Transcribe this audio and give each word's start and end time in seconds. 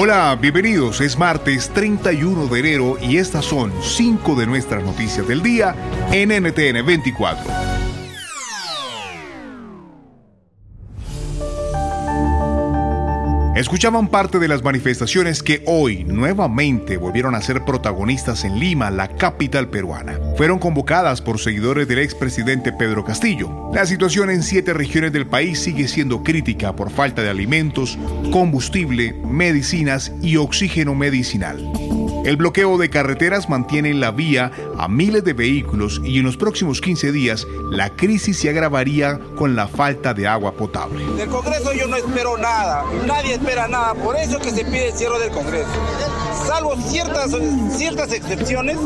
Hola, 0.00 0.38
bienvenidos. 0.40 1.00
Es 1.00 1.18
martes 1.18 1.70
31 1.70 2.46
de 2.46 2.60
enero 2.60 2.96
y 3.02 3.16
estas 3.16 3.44
son 3.44 3.72
cinco 3.82 4.36
de 4.36 4.46
nuestras 4.46 4.84
noticias 4.84 5.26
del 5.26 5.42
día 5.42 5.74
en 6.12 6.28
NTN 6.28 6.86
24. 6.86 7.77
Escuchaban 13.58 14.06
parte 14.06 14.38
de 14.38 14.46
las 14.46 14.62
manifestaciones 14.62 15.42
que 15.42 15.64
hoy 15.66 16.04
nuevamente 16.04 16.96
volvieron 16.96 17.34
a 17.34 17.42
ser 17.42 17.64
protagonistas 17.64 18.44
en 18.44 18.60
Lima, 18.60 18.88
la 18.92 19.08
capital 19.08 19.68
peruana. 19.68 20.16
Fueron 20.36 20.60
convocadas 20.60 21.20
por 21.20 21.40
seguidores 21.40 21.88
del 21.88 21.98
expresidente 21.98 22.72
Pedro 22.72 23.04
Castillo. 23.04 23.68
La 23.74 23.84
situación 23.84 24.30
en 24.30 24.44
siete 24.44 24.74
regiones 24.74 25.12
del 25.12 25.26
país 25.26 25.58
sigue 25.58 25.88
siendo 25.88 26.22
crítica 26.22 26.76
por 26.76 26.90
falta 26.90 27.22
de 27.22 27.30
alimentos, 27.30 27.98
combustible, 28.30 29.12
medicinas 29.24 30.12
y 30.22 30.36
oxígeno 30.36 30.94
medicinal. 30.94 31.58
El 32.28 32.36
bloqueo 32.36 32.76
de 32.76 32.90
carreteras 32.90 33.48
mantiene 33.48 33.94
la 33.94 34.10
vía 34.10 34.52
a 34.76 34.86
miles 34.86 35.24
de 35.24 35.32
vehículos 35.32 35.98
y 36.04 36.18
en 36.18 36.26
los 36.26 36.36
próximos 36.36 36.82
15 36.82 37.10
días 37.10 37.46
la 37.70 37.96
crisis 37.96 38.38
se 38.38 38.50
agravaría 38.50 39.18
con 39.34 39.56
la 39.56 39.66
falta 39.66 40.12
de 40.12 40.26
agua 40.26 40.52
potable. 40.52 41.06
Del 41.16 41.30
Congreso 41.30 41.72
yo 41.72 41.86
no 41.86 41.96
espero 41.96 42.36
nada, 42.36 42.84
nadie 43.06 43.32
espera 43.32 43.66
nada, 43.66 43.94
por 43.94 44.14
eso 44.14 44.38
que 44.40 44.50
se 44.50 44.62
pide 44.66 44.88
el 44.88 44.92
cierre 44.92 45.18
del 45.20 45.30
Congreso. 45.30 45.70
Salvo 46.46 46.76
ciertas, 46.76 47.34
ciertas 47.70 48.12
excepciones, 48.12 48.76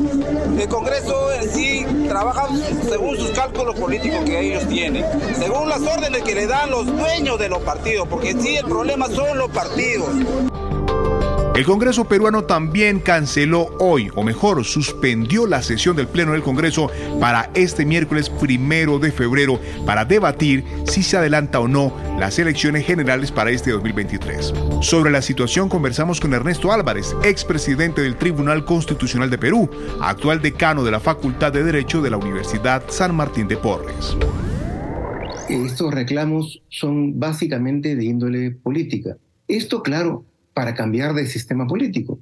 el 0.56 0.68
Congreso 0.68 1.32
en 1.32 1.50
sí 1.50 1.84
trabaja 2.06 2.46
según 2.88 3.16
sus 3.16 3.30
cálculos 3.30 3.74
políticos 3.74 4.20
que 4.24 4.38
ellos 4.38 4.68
tienen, 4.68 5.04
según 5.36 5.68
las 5.68 5.80
órdenes 5.80 6.22
que 6.22 6.36
le 6.36 6.46
dan 6.46 6.70
los 6.70 6.86
dueños 6.86 7.40
de 7.40 7.48
los 7.48 7.58
partidos, 7.62 8.06
porque 8.06 8.30
en 8.30 8.40
sí 8.40 8.54
el 8.54 8.66
problema 8.66 9.08
son 9.08 9.36
los 9.36 9.50
partidos. 9.50 10.10
El 11.54 11.66
Congreso 11.66 12.06
peruano 12.06 12.44
también 12.44 12.98
canceló 12.98 13.76
hoy, 13.78 14.10
o 14.14 14.22
mejor, 14.22 14.64
suspendió 14.64 15.46
la 15.46 15.60
sesión 15.60 15.94
del 15.94 16.08
Pleno 16.08 16.32
del 16.32 16.42
Congreso 16.42 16.90
para 17.20 17.50
este 17.52 17.84
miércoles 17.84 18.30
primero 18.30 18.98
de 18.98 19.12
febrero 19.12 19.60
para 19.84 20.06
debatir 20.06 20.64
si 20.84 21.02
se 21.02 21.18
adelanta 21.18 21.60
o 21.60 21.68
no 21.68 21.94
las 22.18 22.38
elecciones 22.38 22.86
generales 22.86 23.30
para 23.30 23.50
este 23.50 23.70
2023. 23.70 24.54
Sobre 24.80 25.10
la 25.10 25.20
situación 25.20 25.68
conversamos 25.68 26.20
con 26.20 26.32
Ernesto 26.32 26.72
Álvarez, 26.72 27.14
expresidente 27.22 28.00
del 28.00 28.16
Tribunal 28.16 28.64
Constitucional 28.64 29.28
de 29.28 29.36
Perú, 29.36 29.68
actual 30.00 30.40
decano 30.40 30.82
de 30.82 30.90
la 30.90 31.00
Facultad 31.00 31.52
de 31.52 31.64
Derecho 31.64 32.00
de 32.00 32.10
la 32.10 32.16
Universidad 32.16 32.82
San 32.88 33.14
Martín 33.14 33.46
de 33.46 33.58
Porres. 33.58 34.16
Estos 35.50 35.92
reclamos 35.92 36.62
son 36.70 37.20
básicamente 37.20 37.94
de 37.94 38.04
índole 38.06 38.52
política. 38.52 39.18
Esto, 39.48 39.82
claro, 39.82 40.24
para 40.54 40.74
cambiar 40.74 41.14
de 41.14 41.26
sistema 41.26 41.66
político 41.66 42.18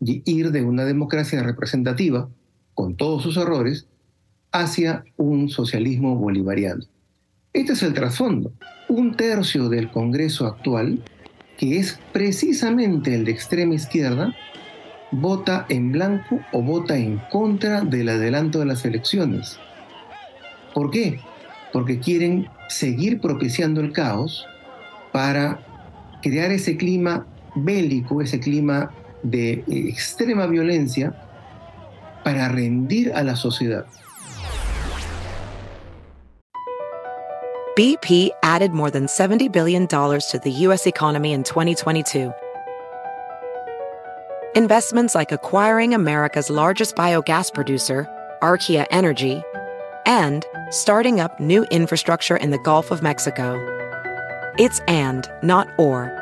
y 0.00 0.22
ir 0.24 0.50
de 0.50 0.62
una 0.62 0.84
democracia 0.84 1.42
representativa, 1.42 2.28
con 2.74 2.96
todos 2.96 3.22
sus 3.22 3.36
errores, 3.36 3.86
hacia 4.50 5.04
un 5.16 5.48
socialismo 5.48 6.16
bolivariano. 6.16 6.84
Este 7.52 7.72
es 7.72 7.82
el 7.82 7.94
trasfondo. 7.94 8.52
Un 8.88 9.14
tercio 9.14 9.68
del 9.68 9.90
Congreso 9.90 10.46
actual, 10.46 11.02
que 11.56 11.78
es 11.78 11.98
precisamente 12.12 13.14
el 13.14 13.24
de 13.24 13.32
extrema 13.32 13.74
izquierda, 13.74 14.34
vota 15.12 15.66
en 15.68 15.92
blanco 15.92 16.40
o 16.52 16.62
vota 16.62 16.96
en 16.96 17.18
contra 17.30 17.82
del 17.82 18.08
adelanto 18.08 18.58
de 18.58 18.66
las 18.66 18.84
elecciones. 18.84 19.58
¿Por 20.74 20.90
qué? 20.90 21.20
Porque 21.72 22.00
quieren 22.00 22.48
seguir 22.68 23.20
propiciando 23.20 23.80
el 23.80 23.92
caos 23.92 24.46
para 25.12 25.60
crear 26.22 26.50
ese 26.50 26.76
clima 26.76 27.26
bélico, 27.54 28.20
ese 28.20 28.38
clima 28.38 28.92
de 29.22 29.52
eh, 29.52 29.88
extrema 29.88 30.46
violencia, 30.46 31.12
para 32.24 32.48
rendir 32.48 33.12
a 33.14 33.22
la 33.22 33.34
sociedad. 33.34 33.86
BP 37.74 38.30
added 38.42 38.72
more 38.72 38.90
than 38.90 39.06
$70 39.06 39.50
billion 39.50 39.86
to 39.86 40.40
the 40.44 40.50
U.S. 40.50 40.86
economy 40.86 41.32
in 41.32 41.42
2022. 41.42 42.30
Investments 44.54 45.14
like 45.14 45.32
acquiring 45.32 45.94
America's 45.94 46.50
largest 46.50 46.94
biogas 46.94 47.52
producer, 47.52 48.06
Archaea 48.42 48.86
Energy, 48.90 49.42
and 50.04 50.44
starting 50.68 51.18
up 51.18 51.40
new 51.40 51.64
infrastructure 51.70 52.36
in 52.36 52.50
the 52.50 52.58
Gulf 52.58 52.90
of 52.90 53.02
Mexico. 53.02 53.56
It's 54.58 54.80
and, 54.80 55.26
not 55.42 55.68
or. 55.78 56.21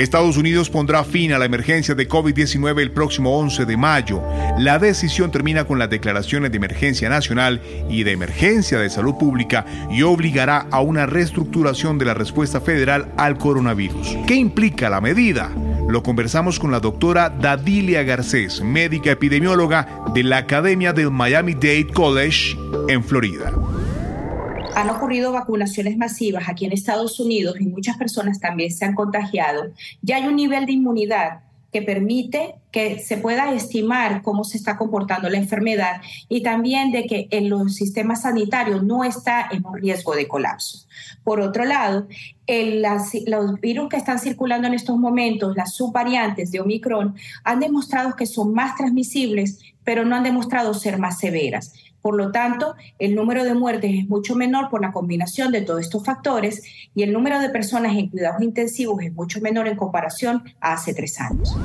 Estados 0.00 0.38
Unidos 0.38 0.70
pondrá 0.70 1.04
fin 1.04 1.34
a 1.34 1.38
la 1.38 1.44
emergencia 1.44 1.94
de 1.94 2.08
COVID-19 2.08 2.80
el 2.80 2.90
próximo 2.90 3.38
11 3.38 3.66
de 3.66 3.76
mayo. 3.76 4.22
La 4.58 4.78
decisión 4.78 5.30
termina 5.30 5.64
con 5.64 5.78
las 5.78 5.90
declaraciones 5.90 6.50
de 6.50 6.56
emergencia 6.56 7.10
nacional 7.10 7.60
y 7.90 8.02
de 8.02 8.12
emergencia 8.12 8.78
de 8.78 8.88
salud 8.88 9.16
pública 9.16 9.66
y 9.90 10.00
obligará 10.00 10.66
a 10.70 10.80
una 10.80 11.04
reestructuración 11.04 11.98
de 11.98 12.06
la 12.06 12.14
respuesta 12.14 12.62
federal 12.62 13.12
al 13.18 13.36
coronavirus. 13.36 14.16
¿Qué 14.26 14.36
implica 14.36 14.88
la 14.88 15.02
medida? 15.02 15.50
Lo 15.86 16.02
conversamos 16.02 16.58
con 16.58 16.70
la 16.70 16.80
doctora 16.80 17.28
Dadilia 17.28 18.02
Garcés, 18.02 18.62
médica 18.62 19.10
epidemióloga 19.10 20.04
de 20.14 20.22
la 20.22 20.38
Academia 20.38 20.94
del 20.94 21.10
Miami-Dade 21.10 21.88
College 21.88 22.56
en 22.88 23.04
Florida 23.04 23.52
han 24.74 24.90
ocurrido 24.90 25.32
vacunaciones 25.32 25.96
masivas 25.96 26.48
aquí 26.48 26.64
en 26.64 26.72
Estados 26.72 27.18
Unidos 27.20 27.56
y 27.60 27.66
muchas 27.66 27.96
personas 27.96 28.40
también 28.40 28.70
se 28.70 28.84
han 28.84 28.94
contagiado, 28.94 29.72
ya 30.02 30.16
hay 30.16 30.26
un 30.26 30.36
nivel 30.36 30.66
de 30.66 30.72
inmunidad 30.72 31.40
que 31.72 31.82
permite 31.82 32.56
que 32.72 32.98
se 32.98 33.16
pueda 33.16 33.52
estimar 33.52 34.22
cómo 34.22 34.44
se 34.44 34.56
está 34.56 34.76
comportando 34.76 35.28
la 35.28 35.38
enfermedad 35.38 36.00
y 36.28 36.42
también 36.42 36.90
de 36.90 37.06
que 37.06 37.28
en 37.30 37.48
los 37.48 37.76
sistemas 37.76 38.22
sanitarios 38.22 38.82
no 38.82 39.04
está 39.04 39.48
en 39.50 39.64
un 39.64 39.76
riesgo 39.76 40.14
de 40.14 40.26
colapso. 40.26 40.86
Por 41.22 41.40
otro 41.40 41.64
lado, 41.64 42.08
los 43.26 43.60
virus 43.60 43.88
que 43.88 43.96
están 43.96 44.18
circulando 44.18 44.66
en 44.66 44.74
estos 44.74 44.98
momentos, 44.98 45.56
las 45.56 45.74
subvariantes 45.74 46.50
de 46.50 46.60
Omicron, 46.60 47.14
han 47.44 47.60
demostrado 47.60 48.16
que 48.16 48.26
son 48.26 48.52
más 48.52 48.74
transmisibles, 48.76 49.60
pero 49.84 50.04
no 50.04 50.16
han 50.16 50.24
demostrado 50.24 50.74
ser 50.74 50.98
más 50.98 51.18
severas. 51.18 51.72
Por 52.02 52.16
lo 52.16 52.32
tanto, 52.32 52.74
el 52.98 53.14
número 53.14 53.44
de 53.44 53.54
muertes 53.54 53.92
es 53.94 54.08
mucho 54.08 54.34
menor 54.34 54.70
por 54.70 54.80
la 54.80 54.92
combinación 54.92 55.52
de 55.52 55.62
todos 55.62 55.80
estos 55.80 56.04
factores 56.04 56.62
y 56.94 57.02
el 57.02 57.12
número 57.12 57.38
de 57.40 57.50
personas 57.50 57.96
en 57.96 58.08
cuidados 58.08 58.42
intensivos 58.42 59.02
es 59.02 59.12
mucho 59.12 59.40
menor 59.40 59.68
en 59.68 59.76
comparación 59.76 60.42
a 60.60 60.74
hace 60.74 60.94
tres 60.94 61.20
años. 61.20 61.56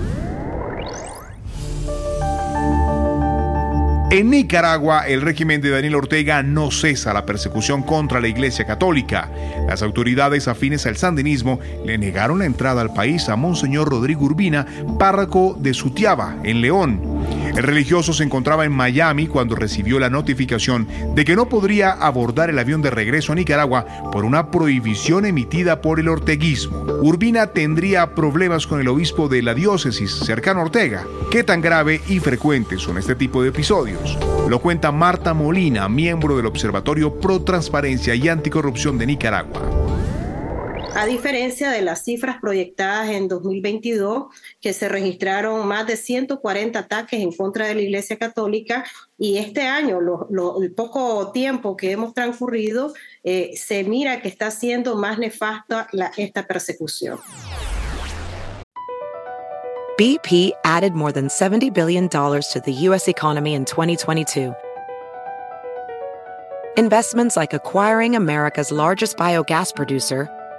En 4.11 4.29
Nicaragua, 4.29 5.07
el 5.07 5.21
régimen 5.21 5.61
de 5.61 5.71
Daniel 5.71 5.95
Ortega 5.95 6.41
no 6.41 6.71
cesa 6.71 7.11
la 7.11 7.25
persecución 7.25 7.81
contra 7.83 8.21
la 8.21 8.27
Iglesia 8.27 8.65
Católica. 8.65 9.29
Las 9.67 9.81
autoridades 9.81 10.47
afines 10.47 10.85
al 10.85 10.95
sandinismo 10.95 11.59
le 11.83 11.97
negaron 11.97 12.39
la 12.39 12.45
entrada 12.45 12.81
al 12.81 12.93
país 12.93 13.27
a 13.27 13.35
Monseñor 13.35 13.89
Rodrigo 13.89 14.23
Urbina, 14.23 14.65
párroco 14.97 15.57
de 15.59 15.73
Sutiaba, 15.73 16.37
en 16.43 16.61
León. 16.61 17.34
El 17.55 17.63
religioso 17.63 18.11
se 18.11 18.23
encontraba 18.23 18.65
en 18.65 18.73
Miami 18.73 19.27
cuando 19.27 19.55
recibió 19.55 19.97
la 19.97 20.09
notificación 20.09 20.87
de 21.15 21.23
que 21.23 21.37
no 21.37 21.47
podría 21.47 21.91
abordar 21.91 22.49
el 22.49 22.59
avión 22.59 22.81
de 22.81 22.89
regreso 22.89 23.31
a 23.31 23.35
Nicaragua 23.35 23.85
por 24.11 24.25
una 24.25 24.51
prohibición 24.51 25.25
emitida 25.25 25.81
por 25.81 26.01
el 26.01 26.09
orteguismo. 26.09 26.83
Urbina 27.01 27.47
tendría 27.47 28.13
problemas 28.13 28.67
con 28.67 28.81
el 28.81 28.89
obispo 28.89 29.29
de 29.29 29.41
la 29.41 29.53
diócesis 29.53 30.11
cercano 30.11 30.59
a 30.59 30.63
Ortega. 30.63 31.05
¿Qué 31.31 31.45
tan 31.45 31.61
grave 31.61 32.01
y 32.09 32.19
frecuente 32.19 32.77
son 32.77 32.97
este 32.97 33.15
tipo 33.15 33.41
de 33.41 33.49
episodios? 33.49 34.17
Lo 34.49 34.59
cuenta 34.59 34.91
Marta 34.91 35.33
Molina, 35.33 35.87
miembro 35.87 36.35
del 36.35 36.47
Observatorio 36.47 37.21
Pro 37.21 37.41
Transparencia 37.41 38.15
y 38.15 38.27
Anticorrupción 38.27 38.97
de 38.97 39.05
Nicaragua 39.05 39.84
a 40.95 41.05
diferencia 41.05 41.69
de 41.71 41.81
las 41.81 42.05
cifras 42.05 42.37
proyectadas 42.39 43.09
en 43.09 43.27
2022, 43.27 44.27
que 44.61 44.71
se 44.71 44.87
registraron 44.87 45.67
más 45.67 45.85
de 45.87 45.97
140 45.97 46.79
ataques 46.79 47.19
en 47.19 47.33
contra 47.33 47.67
de 47.67 47.75
la 47.75 47.81
Iglesia 47.81 48.17
Católica, 48.17 48.85
y 49.17 49.37
este 49.37 49.63
año, 49.63 49.99
el 50.61 50.71
poco 50.71 51.33
tiempo 51.33 51.75
que 51.75 51.91
hemos 51.91 52.13
transcurrido, 52.13 52.93
eh, 53.25 53.51
se 53.57 53.83
mira 53.83 54.21
que 54.21 54.29
está 54.29 54.51
siendo 54.51 54.95
más 54.95 55.19
nefasta 55.19 55.89
esta 56.15 56.47
persecución. 56.47 57.19
BP 59.97 60.53
added 60.63 60.93
more 60.93 61.11
than 61.11 61.27
$70 61.27 61.73
billion 61.73 62.07
to 62.09 62.61
the 62.63 62.73
U.S. 62.87 63.09
economy 63.09 63.53
in 63.53 63.65
2022. 63.65 64.53
Investments 66.77 67.37
like 67.37 67.53
acquiring 67.53 68.15
America's 68.15 68.69
largest 68.71 69.17
biogas 69.17 69.73
producer, 69.73 70.29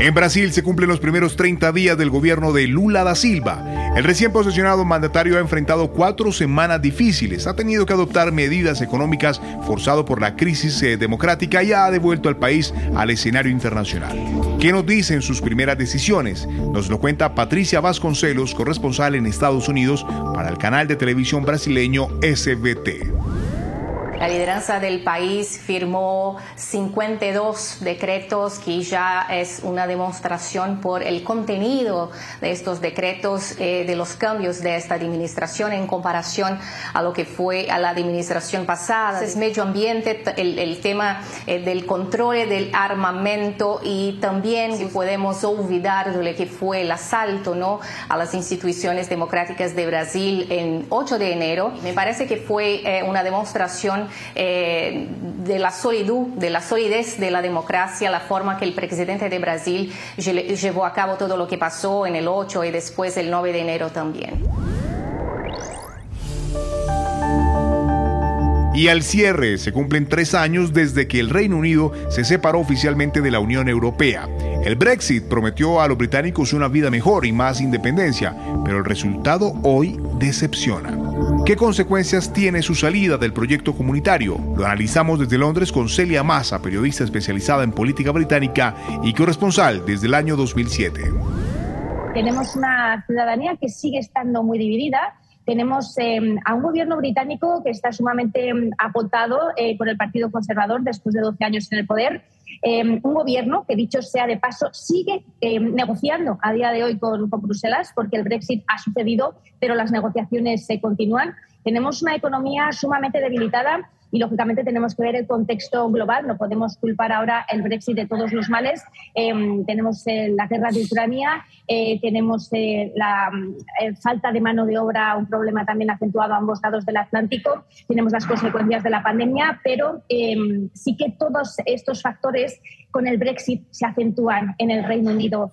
En 0.00 0.14
Brasil 0.14 0.50
se 0.50 0.62
cumplen 0.62 0.88
los 0.88 0.98
primeros 0.98 1.36
30 1.36 1.72
días 1.72 1.98
del 1.98 2.08
gobierno 2.08 2.54
de 2.54 2.66
Lula 2.66 3.04
da 3.04 3.14
Silva. 3.14 3.92
El 3.94 4.02
recién 4.02 4.32
posesionado 4.32 4.82
mandatario 4.82 5.36
ha 5.36 5.40
enfrentado 5.40 5.92
cuatro 5.92 6.32
semanas 6.32 6.80
difíciles, 6.80 7.46
ha 7.46 7.54
tenido 7.54 7.84
que 7.84 7.92
adoptar 7.92 8.32
medidas 8.32 8.80
económicas 8.80 9.42
forzado 9.66 10.06
por 10.06 10.22
la 10.22 10.36
crisis 10.36 10.82
eh, 10.82 10.96
democrática 10.96 11.62
y 11.62 11.74
ha 11.74 11.90
devuelto 11.90 12.30
al 12.30 12.38
país 12.38 12.72
al 12.96 13.10
escenario 13.10 13.52
internacional. 13.52 14.16
¿Qué 14.58 14.72
nos 14.72 14.86
dicen 14.86 15.20
sus 15.20 15.42
primeras 15.42 15.76
decisiones? 15.76 16.46
Nos 16.46 16.88
lo 16.88 16.98
cuenta 16.98 17.34
Patricia 17.34 17.82
Vasconcelos, 17.82 18.54
corresponsal 18.54 19.16
en 19.16 19.26
Estados 19.26 19.68
Unidos 19.68 20.06
para 20.34 20.48
el 20.48 20.56
canal 20.56 20.88
de 20.88 20.96
televisión 20.96 21.44
brasileño 21.44 22.08
SBT. 22.22 23.29
La 24.20 24.28
lideranza 24.28 24.80
del 24.80 25.02
país 25.02 25.58
firmó 25.58 26.36
52 26.54 27.78
decretos, 27.80 28.58
que 28.58 28.82
ya 28.82 29.26
es 29.30 29.60
una 29.62 29.86
demostración 29.86 30.82
por 30.82 31.02
el 31.02 31.24
contenido 31.24 32.10
de 32.42 32.50
estos 32.50 32.82
decretos, 32.82 33.54
eh, 33.58 33.84
de 33.86 33.96
los 33.96 34.16
cambios 34.16 34.60
de 34.60 34.76
esta 34.76 34.94
administración 34.94 35.72
en 35.72 35.86
comparación 35.86 36.58
a 36.92 37.00
lo 37.00 37.14
que 37.14 37.24
fue 37.24 37.70
a 37.70 37.78
la 37.78 37.88
administración 37.88 38.66
pasada. 38.66 39.24
Es 39.24 39.36
medio 39.36 39.62
ambiente, 39.62 40.22
el, 40.36 40.80
tema 40.82 41.22
eh, 41.46 41.60
del 41.60 41.86
control 41.86 42.46
del 42.46 42.70
armamento 42.74 43.80
y 43.82 44.18
también 44.20 44.76
si 44.76 44.84
podemos 44.84 45.42
olvidar 45.44 46.14
de 46.14 46.22
lo 46.22 46.36
que 46.36 46.44
fue 46.44 46.82
el 46.82 46.92
asalto 46.92 47.54
¿no? 47.54 47.80
a 48.10 48.18
las 48.18 48.34
instituciones 48.34 49.08
democráticas 49.08 49.74
de 49.74 49.86
Brasil 49.86 50.46
en 50.50 50.84
8 50.90 51.18
de 51.18 51.32
enero. 51.32 51.72
Me 51.82 51.94
parece 51.94 52.26
que 52.26 52.36
fue 52.36 52.82
eh, 52.84 53.02
una 53.02 53.22
demostración 53.22 54.09
eh, 54.34 55.08
de 55.44 55.58
la 55.58 55.70
solidez, 55.70 56.36
de 56.36 56.50
la 56.50 56.60
solidez 56.60 57.18
de 57.18 57.30
la 57.30 57.42
democracia, 57.42 58.10
la 58.10 58.20
forma 58.20 58.58
que 58.58 58.64
el 58.64 58.74
presidente 58.74 59.28
de 59.28 59.38
Brasil 59.38 59.92
llevó 60.16 60.84
a 60.84 60.92
cabo 60.92 61.14
todo 61.14 61.36
lo 61.36 61.46
que 61.46 61.58
pasó 61.58 62.06
en 62.06 62.16
el 62.16 62.28
8 62.28 62.64
y 62.64 62.70
después 62.70 63.16
el 63.16 63.30
9 63.30 63.52
de 63.52 63.60
enero 63.60 63.90
también. 63.90 64.44
Y 68.80 68.88
al 68.88 69.02
cierre 69.02 69.58
se 69.58 69.72
cumplen 69.72 70.08
tres 70.08 70.34
años 70.34 70.72
desde 70.72 71.06
que 71.08 71.20
el 71.20 71.28
Reino 71.28 71.58
Unido 71.58 71.92
se 72.08 72.24
separó 72.24 72.60
oficialmente 72.60 73.20
de 73.20 73.30
la 73.30 73.40
Unión 73.40 73.68
Europea. 73.68 74.26
El 74.64 74.76
Brexit 74.76 75.24
prometió 75.24 75.80
a 75.80 75.88
los 75.88 75.96
británicos 75.96 76.52
una 76.52 76.68
vida 76.68 76.90
mejor 76.90 77.24
y 77.24 77.32
más 77.32 77.62
independencia, 77.62 78.36
pero 78.62 78.78
el 78.78 78.84
resultado 78.84 79.54
hoy 79.62 79.98
decepciona. 80.18 80.98
¿Qué 81.46 81.56
consecuencias 81.56 82.30
tiene 82.30 82.60
su 82.60 82.74
salida 82.74 83.16
del 83.16 83.32
proyecto 83.32 83.74
comunitario? 83.74 84.38
Lo 84.54 84.66
analizamos 84.66 85.18
desde 85.18 85.38
Londres 85.38 85.72
con 85.72 85.88
Celia 85.88 86.22
Massa, 86.22 86.60
periodista 86.60 87.04
especializada 87.04 87.64
en 87.64 87.72
política 87.72 88.10
británica 88.10 88.74
y 89.02 89.14
corresponsal 89.14 89.86
desde 89.86 90.08
el 90.08 90.14
año 90.14 90.36
2007. 90.36 91.10
Tenemos 92.12 92.54
una 92.54 93.02
ciudadanía 93.06 93.56
que 93.56 93.70
sigue 93.70 93.98
estando 93.98 94.42
muy 94.42 94.58
dividida. 94.58 95.19
Tenemos 95.50 95.98
em, 95.98 96.36
a 96.44 96.54
un 96.54 96.62
gobierno 96.62 96.96
británico 96.96 97.60
que 97.64 97.70
está 97.70 97.90
sumamente 97.90 98.50
em, 98.50 98.70
apotado 98.78 99.36
eh, 99.56 99.76
por 99.76 99.88
el 99.88 99.96
Partido 99.96 100.30
Conservador 100.30 100.82
después 100.82 101.12
de 101.12 101.22
12 101.22 101.44
años 101.44 101.72
en 101.72 101.80
el 101.80 101.86
poder. 101.88 102.22
Em, 102.62 103.00
un 103.02 103.14
gobierno 103.14 103.64
que, 103.66 103.74
dicho 103.74 104.00
sea 104.00 104.28
de 104.28 104.36
paso, 104.36 104.68
sigue 104.72 105.24
negociando 105.42 106.38
a 106.40 106.52
día 106.52 106.70
de 106.70 106.84
hoy 106.84 107.00
con, 107.00 107.28
con, 107.28 107.42
Bruselas, 107.42 107.90
porque 107.96 108.16
el 108.16 108.22
Brexit 108.22 108.62
ha 108.68 108.78
sucedido, 108.78 109.34
pero 109.58 109.74
las 109.74 109.90
negociaciones 109.90 110.66
se 110.66 110.80
continúan. 110.80 111.34
Tenemos 111.64 112.00
una 112.00 112.14
economía 112.14 112.70
sumamente 112.70 113.18
debilitada 113.18 113.90
y 114.10 114.18
lógicamente 114.18 114.64
tenemos 114.64 114.94
que 114.94 115.02
ver 115.02 115.16
el 115.16 115.26
contexto 115.26 115.88
global. 115.90 116.26
No 116.26 116.36
podemos 116.36 116.76
culpar 116.76 117.12
ahora 117.12 117.46
el 117.50 117.62
Brexit 117.62 117.96
de 117.96 118.06
todos 118.06 118.32
los 118.32 118.48
males. 118.48 118.82
Em, 119.14 119.64
tenemos 119.64 120.06
eh, 120.06 120.32
la 120.36 120.46
guerra 120.46 120.70
de 120.70 120.82
Ucrania, 120.82 121.44
eh, 121.66 122.00
tenemos 122.00 122.48
eh, 122.52 122.92
la 122.96 123.30
falta 124.02 124.32
de 124.32 124.40
mano 124.40 124.66
de 124.66 124.78
obra, 124.78 125.16
un 125.16 125.26
problema 125.26 125.64
también 125.64 125.90
acentuado 125.90 126.34
a 126.34 126.38
ambos 126.38 126.60
lados 126.62 126.84
del 126.84 126.96
Atlántico. 126.96 127.64
Tenemos 127.86 128.12
las 128.12 128.26
consecuencias 128.26 128.82
de 128.82 128.90
la 128.90 129.02
pandemia, 129.02 129.60
pero 129.62 130.02
em, 130.08 130.68
sí 130.74 130.96
que 130.96 131.10
todos 131.10 131.56
estos 131.64 132.02
factores 132.02 132.60
con 132.90 133.06
el 133.06 133.18
Brexit 133.18 133.64
se 133.70 133.86
acentúan 133.86 134.54
en 134.58 134.70
el 134.70 134.84
Reino 134.84 135.10
Unido. 135.10 135.52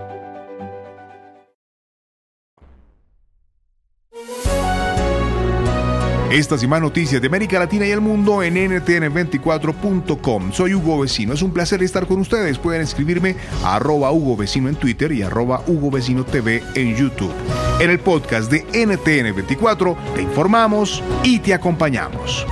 Estas 6.31 6.63
y 6.63 6.67
más 6.67 6.79
noticias 6.79 7.21
de 7.21 7.27
América 7.27 7.59
Latina 7.59 7.85
y 7.85 7.91
el 7.91 7.99
mundo 7.99 8.41
en 8.41 8.55
ntn24.com. 8.55 10.53
Soy 10.53 10.73
Hugo 10.73 11.01
Vecino. 11.01 11.33
Es 11.33 11.41
un 11.41 11.51
placer 11.51 11.83
estar 11.83 12.07
con 12.07 12.21
ustedes. 12.21 12.57
Pueden 12.57 12.81
escribirme 12.81 13.35
a 13.65 13.75
arroba 13.75 14.13
Hugo 14.13 14.37
Vecino 14.37 14.69
en 14.69 14.75
Twitter 14.75 15.11
y 15.11 15.23
arroba 15.23 15.61
Hugo 15.67 15.91
Vecino 15.91 16.23
TV 16.23 16.63
en 16.75 16.95
YouTube. 16.95 17.33
En 17.81 17.89
el 17.89 17.99
podcast 17.99 18.49
de 18.49 18.65
NTN24 18.67 19.97
te 20.15 20.21
informamos 20.21 21.03
y 21.21 21.39
te 21.39 21.53
acompañamos. 21.53 22.45